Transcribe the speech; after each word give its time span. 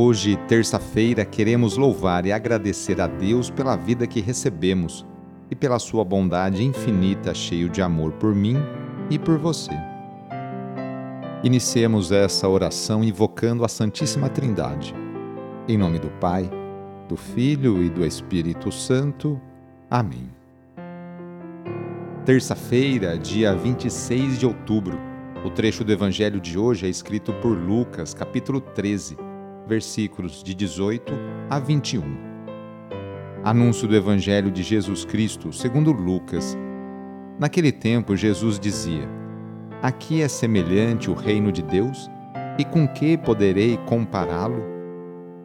Hoje, 0.00 0.36
terça-feira, 0.46 1.24
queremos 1.24 1.76
louvar 1.76 2.24
e 2.24 2.30
agradecer 2.30 3.00
a 3.00 3.08
Deus 3.08 3.50
pela 3.50 3.74
vida 3.74 4.06
que 4.06 4.20
recebemos 4.20 5.04
e 5.50 5.56
pela 5.56 5.80
sua 5.80 6.04
bondade 6.04 6.62
infinita, 6.62 7.34
cheio 7.34 7.68
de 7.68 7.82
amor 7.82 8.12
por 8.12 8.32
mim 8.32 8.58
e 9.10 9.18
por 9.18 9.36
você. 9.38 9.72
Iniciemos 11.42 12.12
essa 12.12 12.48
oração 12.48 13.02
invocando 13.02 13.64
a 13.64 13.68
Santíssima 13.68 14.28
Trindade. 14.28 14.94
Em 15.66 15.76
nome 15.76 15.98
do 15.98 16.10
Pai, 16.20 16.48
do 17.08 17.16
Filho 17.16 17.82
e 17.82 17.90
do 17.90 18.06
Espírito 18.06 18.70
Santo. 18.70 19.40
Amém. 19.90 20.30
Terça-feira, 22.24 23.18
dia 23.18 23.52
26 23.52 24.38
de 24.38 24.46
outubro. 24.46 24.96
O 25.44 25.50
trecho 25.50 25.82
do 25.82 25.90
Evangelho 25.90 26.40
de 26.40 26.56
hoje 26.56 26.86
é 26.86 26.88
escrito 26.88 27.32
por 27.42 27.58
Lucas, 27.58 28.14
capítulo 28.14 28.60
13, 28.60 29.26
versículos 29.68 30.42
de 30.42 30.54
18 30.54 31.12
a 31.50 31.58
21. 31.58 32.02
Anúncio 33.44 33.86
do 33.86 33.94
Evangelho 33.94 34.50
de 34.50 34.62
Jesus 34.62 35.04
Cristo, 35.04 35.52
segundo 35.52 35.92
Lucas. 35.92 36.56
Naquele 37.38 37.70
tempo, 37.70 38.16
Jesus 38.16 38.58
dizia: 38.58 39.08
Aqui 39.82 40.22
é 40.22 40.28
semelhante 40.28 41.10
o 41.10 41.14
reino 41.14 41.52
de 41.52 41.62
Deus, 41.62 42.10
e 42.58 42.64
com 42.64 42.88
que 42.88 43.16
poderei 43.16 43.76
compará-lo? 43.86 44.62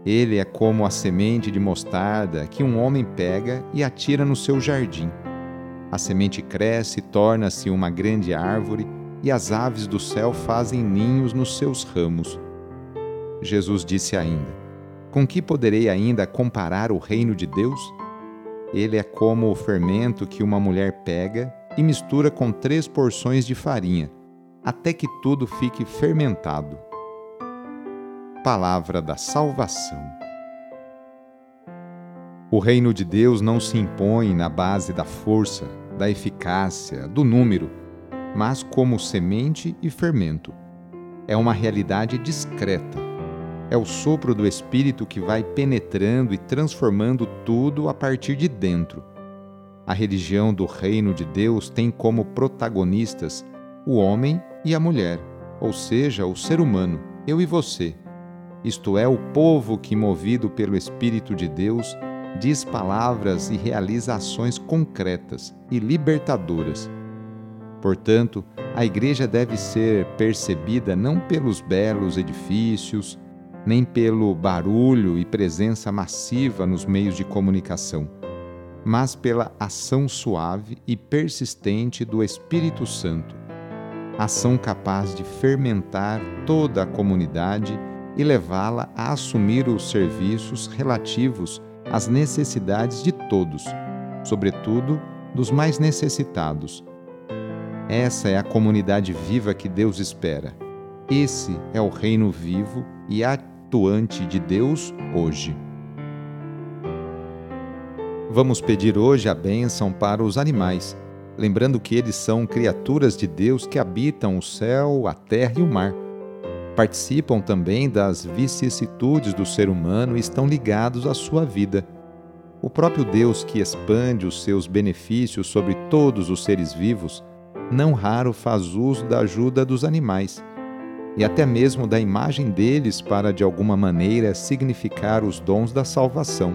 Ele 0.06 0.38
é 0.38 0.46
como 0.46 0.86
a 0.86 0.90
semente 0.90 1.52
de 1.52 1.60
mostarda 1.60 2.48
que 2.48 2.64
um 2.64 2.80
homem 2.80 3.06
pega 3.06 3.64
e 3.74 3.84
atira 3.84 4.26
no 4.26 4.36
seu 4.36 4.60
jardim 4.60 5.12
a 5.94 5.98
semente 6.00 6.42
cresce 6.42 6.98
e 6.98 7.02
torna-se 7.04 7.70
uma 7.70 7.88
grande 7.88 8.34
árvore, 8.34 8.88
e 9.22 9.32
as 9.32 9.52
aves 9.52 9.86
do 9.86 10.00
céu 10.00 10.34
fazem 10.34 10.84
ninhos 10.84 11.34
nos 11.34 11.56
seus 11.56 11.84
ramos. 11.84 12.40
Jesus 13.44 13.84
disse 13.84 14.16
ainda: 14.16 14.52
Com 15.12 15.26
que 15.26 15.42
poderei 15.42 15.90
ainda 15.90 16.26
comparar 16.26 16.92
o 16.92 16.98
reino 16.98 17.36
de 17.36 17.46
Deus? 17.46 17.80
Ele 18.74 18.98
é 18.98 19.04
como 19.04 19.52
o 19.52 19.56
fermento 19.56 20.26
que 20.26 20.42
uma 20.42 20.60
mulher 20.60 21.04
pega 21.04 21.54
e 21.78 21.84
mistura 21.84 22.32
com 22.32 22.52
três 22.52 22.88
porções 22.88 23.46
de 23.46 23.54
farinha, 23.54 24.10
até 24.64 24.94
que 24.94 25.08
tudo 25.22 25.46
fique 25.46 25.86
fermentado. 25.86 26.78
Palavra 28.44 29.02
da 29.02 29.16
Salvação. 29.16 30.02
O 32.52 32.60
reino 32.60 32.94
de 32.94 33.04
Deus 33.04 33.42
não 33.42 33.60
se 33.60 33.78
impõe 33.78 34.34
na 34.34 34.48
base 34.48 34.94
da 34.94 35.04
força, 35.04 35.66
da 35.98 36.10
eficácia, 36.10 37.08
do 37.08 37.24
número, 37.24 37.70
mas 38.36 38.64
como 38.64 39.00
semente 39.00 39.76
e 39.82 39.90
fermento. 39.90 40.54
É 41.28 41.36
uma 41.36 41.54
realidade 41.54 42.18
discreta. 42.18 43.03
É 43.70 43.78
o 43.78 43.86
sopro 43.86 44.36
do 44.36 44.46
Espírito 44.46 45.06
que 45.06 45.20
vai 45.20 45.44
penetrando 45.44 46.34
e 46.34 46.38
transformando 46.38 47.26
tudo 47.46 47.90
a 47.90 47.94
partir 47.94 48.36
de 48.36 48.48
dentro. 48.48 49.04
A 49.86 49.94
religião 49.94 50.54
do 50.54 50.66
Reino 50.66 51.14
de 51.14 51.26
Deus 51.26 51.70
tem 51.70 51.92
como 51.92 52.26
protagonistas 52.26 53.46
o 53.86 53.98
homem 53.98 54.42
e 54.64 54.74
a 54.74 54.80
mulher, 54.80 55.20
ou 55.60 55.74
seja, 55.74 56.26
o 56.26 56.36
ser 56.36 56.62
humano, 56.62 57.02
eu 57.28 57.42
e 57.42 57.46
você. 57.46 57.96
Isto 58.64 58.98
é, 58.98 59.06
o 59.06 59.18
povo 59.34 59.78
que, 59.78 59.96
movido 59.96 60.50
pelo 60.50 60.78
Espírito 60.78 61.36
de 61.36 61.50
Deus, 61.50 61.98
diz 62.40 62.64
palavras 62.64 63.50
e 63.50 63.58
realiza 63.58 64.16
ações 64.16 64.58
concretas 64.58 65.54
e 65.70 65.80
libertadoras. 65.80 66.90
Portanto, 67.82 68.44
a 68.74 68.86
igreja 68.86 69.28
deve 69.28 69.58
ser 69.58 70.06
percebida 70.18 70.96
não 70.96 71.20
pelos 71.20 71.60
belos 71.60 72.18
edifícios, 72.18 73.20
nem 73.66 73.84
pelo 73.84 74.34
barulho 74.36 75.18
e 75.18 75.26
presença 75.26 75.92
massiva 75.92 76.66
nos 76.66 76.86
meios 76.86 77.16
de 77.16 77.24
comunicação, 77.24 78.10
mas 78.84 79.16
pela 79.16 79.52
ação 79.60 80.08
suave 80.08 80.78
e 80.86 80.98
persistente 80.98 82.04
do 82.04 82.24
Espírito 82.24 82.86
Santo, 82.86 83.36
ação 84.18 84.58
capaz 84.58 85.16
de 85.16 85.24
fermentar 85.24 86.22
toda 86.46 86.84
a 86.84 86.86
comunidade 86.86 87.80
e 88.16 88.24
levá-la 88.24 88.90
a 88.96 89.12
assumir 89.12 89.68
os 89.68 89.90
serviços 89.90 90.68
relativos 90.68 91.62
às 91.92 92.08
necessidades 92.08 93.02
de 93.02 93.12
todos, 93.12 93.64
sobretudo 94.24 95.02
dos 95.34 95.50
mais 95.50 95.80
necessitados. 95.80 96.84
Essa 97.90 98.30
é 98.30 98.38
a 98.38 98.44
comunidade 98.44 99.14
viva 99.14 99.54
que 99.54 99.68
Deus 99.68 100.00
espera. 100.00 100.56
Esse 101.10 101.60
é 101.74 101.82
o 101.82 101.90
reino 101.90 102.32
vivo 102.32 102.86
e 103.10 103.24
atuante 103.74 104.24
de 104.28 104.40
Deus 104.40 104.94
hoje. 105.16 105.56
Vamos 108.30 108.62
pedir 108.62 109.00
hoje 109.00 109.28
a 109.28 109.34
bênção 109.34 109.92
para 109.92 110.24
os 110.24 110.38
animais, 110.38 110.96
lembrando 111.36 111.80
que 111.80 111.96
eles 111.96 112.16
são 112.16 112.46
criaturas 112.46 113.18
de 113.18 113.26
Deus 113.26 113.66
que 113.66 113.80
habitam 113.80 114.38
o 114.38 114.44
céu, 114.44 115.08
a 115.08 115.14
terra 115.16 115.54
e 115.58 115.62
o 115.64 115.68
mar 115.68 115.92
participam 116.76 117.40
também 117.40 117.88
das 117.88 118.26
vicissitudes 118.26 119.32
do 119.36 119.46
ser 119.46 119.70
humano 119.70 120.18
e 120.18 120.20
estão 120.20 120.48
ligados 120.48 121.06
à 121.06 121.14
sua 121.14 121.46
vida. 121.46 121.88
O 122.64 122.70
próprio 122.70 123.06
Deus 123.06 123.44
que 123.44 123.60
expande 123.60 124.26
os 124.26 124.44
seus 124.44 124.66
benefícios 124.66 125.46
sobre 125.46 125.76
todos 125.92 126.32
os 126.32 126.44
seres 126.44 126.74
vivos, 126.74 127.24
não 127.72 127.94
raro 127.94 128.34
faz 128.34 128.74
uso 128.74 129.06
da 129.06 129.20
ajuda 129.20 129.64
dos 129.64 129.84
animais 129.84 130.44
e 131.16 131.24
até 131.24 131.46
mesmo 131.46 131.86
da 131.86 132.00
imagem 132.00 132.50
deles 132.50 133.02
para 133.02 133.32
de 133.32 133.44
alguma 133.44 133.78
maneira 133.78 134.34
significar 134.34 135.24
os 135.24 135.40
dons 135.40 135.72
da 135.72 135.84
salvação. 135.84 136.54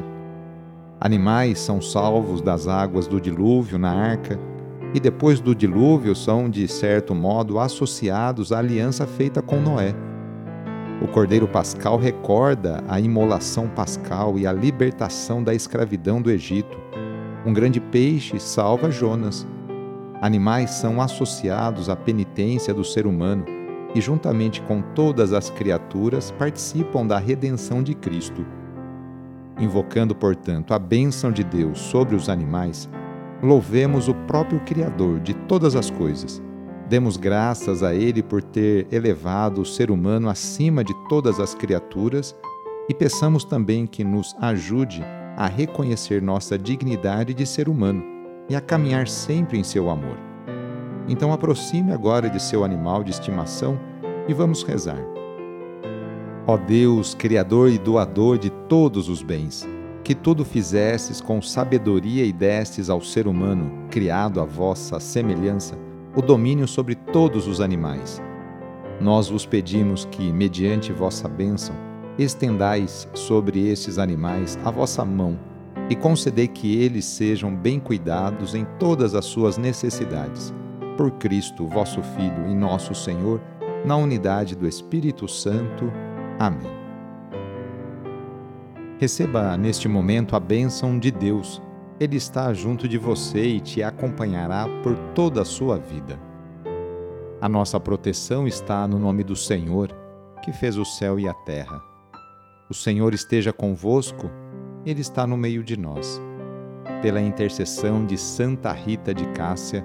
Animais 1.01 1.61
são 1.61 1.81
salvos 1.81 2.41
das 2.43 2.67
águas 2.67 3.07
do 3.07 3.21
dilúvio 3.21 3.79
na 3.79 3.93
arca 3.93 4.39
e 4.93 4.99
depois 4.99 5.39
do 5.39 5.55
dilúvio 5.55 6.15
são, 6.15 6.51
de 6.51 6.67
certo 6.67 7.15
modo, 7.15 7.61
associados 7.61 8.53
à 8.53 8.59
aliança 8.59 9.07
feita 9.07 9.41
com 9.41 9.61
Noé. 9.61 9.95
O 11.01 11.07
Cordeiro 11.07 11.47
Pascal 11.47 11.97
recorda 11.97 12.83
a 12.89 12.99
imolação 12.99 13.69
pascal 13.69 14.37
e 14.37 14.47
a 14.47 14.53
libertação 14.53 15.45
da 15.45 15.55
escravidão 15.55 16.21
do 16.21 16.31
Egito. 16.31 16.77
Um 17.47 17.53
grande 17.53 17.81
peixe 17.81 18.41
salva 18.41 18.91
Jonas. 18.91 19.47
Animais 20.21 20.71
são 20.71 21.01
associados 21.01 21.89
à 21.89 21.95
penitência 21.95 22.75
do 22.75 22.83
ser 22.83 23.07
humano 23.07 23.58
e, 23.95 24.01
juntamente 24.01 24.61
com 24.63 24.83
todas 24.83 25.33
as 25.33 25.51
criaturas, 25.51 26.31
participam 26.31 27.07
da 27.07 27.19
redenção 27.19 27.83
de 27.83 27.95
Cristo. 27.95 28.45
Invocando, 29.59 30.15
portanto, 30.15 30.75
a 30.75 30.79
bênção 30.79 31.33
de 31.33 31.43
Deus 31.43 31.79
sobre 31.79 32.15
os 32.15 32.29
animais, 32.29 32.89
louvemos 33.43 34.09
o 34.09 34.15
próprio 34.15 34.61
Criador 34.61 35.21
de 35.21 35.35
todas 35.35 35.75
as 35.75 35.91
coisas 35.91 36.43
Demos 36.89 37.19
graças 37.19 37.83
a 37.83 37.95
Ele 37.95 38.23
por 38.23 38.43
ter 38.43 38.87
elevado 38.91 39.61
o 39.61 39.67
ser 39.67 39.91
humano 39.91 40.31
acima 40.31 40.83
de 40.83 40.95
todas 41.07 41.39
as 41.39 41.55
criaturas 41.55 42.35
e 42.89 42.95
peçamos 42.95 43.45
também 43.45 43.87
que 43.87 44.03
nos 44.03 44.35
ajude 44.41 45.05
a 45.37 45.47
reconhecer 45.47 46.23
nossa 46.23 46.59
dignidade 46.59 47.35
de 47.35 47.45
ser 47.45 47.69
humano 47.69 48.03
e 48.49 48.57
a 48.57 48.61
caminhar 48.61 49.07
sempre 49.07 49.59
em 49.59 49.63
seu 49.63 49.91
amor. 49.91 50.28
Então 51.09 51.33
aproxime 51.33 51.93
agora 51.93 52.29
de 52.29 52.41
seu 52.41 52.63
animal 52.63 53.03
de 53.03 53.11
estimação 53.11 53.81
e 54.29 54.35
vamos 54.35 54.63
rezar. 54.63 55.03
Ó 56.47 56.57
Deus, 56.57 57.15
Criador 57.15 57.71
e 57.71 57.79
doador 57.79 58.39
de 58.39 58.51
todos 58.51 59.09
os 59.09 59.23
bens, 59.23 59.67
que 60.05 60.15
tudo 60.15 60.45
fizesses 60.45 61.21
com 61.21 61.41
sabedoria 61.43 62.25
e 62.25 62.33
destes 62.33 62.89
ao 62.89 63.01
ser 63.01 63.27
humano, 63.27 63.87
criado 63.91 64.41
à 64.41 64.45
vossa 64.45 65.01
semelhança, 65.01 65.79
o 66.15 66.23
domínio 66.23 66.67
sobre 66.67 66.95
todos 66.95 67.47
os 67.47 67.61
animais. 67.61 68.23
Nós 69.01 69.29
vos 69.29 69.47
pedimos 69.47 70.05
que, 70.07 70.33
mediante 70.33 70.93
vossa 70.93 71.29
bênção, 71.29 71.75
estendais 72.19 73.09
sobre 73.15 73.69
esses 73.69 73.99
animais 73.99 74.59
a 74.65 74.71
vossa 74.71 75.05
mão 75.05 75.39
e 75.89 75.95
concedei 75.95 76.49
que 76.49 76.77
eles 76.83 77.05
sejam 77.05 77.55
bem 77.55 77.79
cuidados 77.79 78.55
em 78.55 78.67
todas 78.79 79.15
as 79.15 79.25
suas 79.25 79.57
necessidades. 79.57 80.53
Por 80.99 81.13
Cristo, 81.13 81.67
vosso 81.67 82.03
Filho 82.03 82.47
e 82.47 82.55
nosso 82.55 82.95
Senhor, 82.95 83.41
na 83.87 83.97
unidade 83.97 84.55
do 84.55 84.69
Espírito 84.69 85.27
Santo. 85.27 85.91
Amém. 86.39 86.77
Receba 88.99 89.57
neste 89.57 89.89
momento 89.89 90.37
a 90.37 90.41
bênção 90.41 90.99
de 90.99 91.11
Deus 91.11 91.63
ele 92.01 92.17
está 92.17 92.53
junto 92.53 92.87
de 92.87 92.97
você 92.97 93.45
e 93.45 93.61
te 93.61 93.83
acompanhará 93.83 94.69
por 94.85 94.97
toda 95.15 95.43
a 95.43 95.45
sua 95.45 95.77
vida. 95.77 96.19
A 97.41 97.49
nossa 97.49 97.81
proteção 97.81 98.47
está 98.47 98.87
no 98.87 99.01
nome 99.01 99.25
do 99.25 99.35
Senhor, 99.35 99.93
que 100.43 100.53
fez 100.53 100.77
o 100.77 100.85
céu 100.85 101.19
e 101.19 101.29
a 101.29 101.35
terra. 101.35 101.83
O 102.71 102.75
Senhor 102.75 103.13
esteja 103.15 103.53
convosco, 103.53 104.31
Ele 104.87 105.01
está 105.01 105.27
no 105.27 105.37
meio 105.37 105.65
de 105.65 105.77
nós. 105.77 106.21
Pela 107.03 107.21
intercessão 107.21 108.07
de 108.07 108.17
Santa 108.17 108.73
Rita 108.73 109.13
de 109.13 109.27
Cássia, 109.31 109.85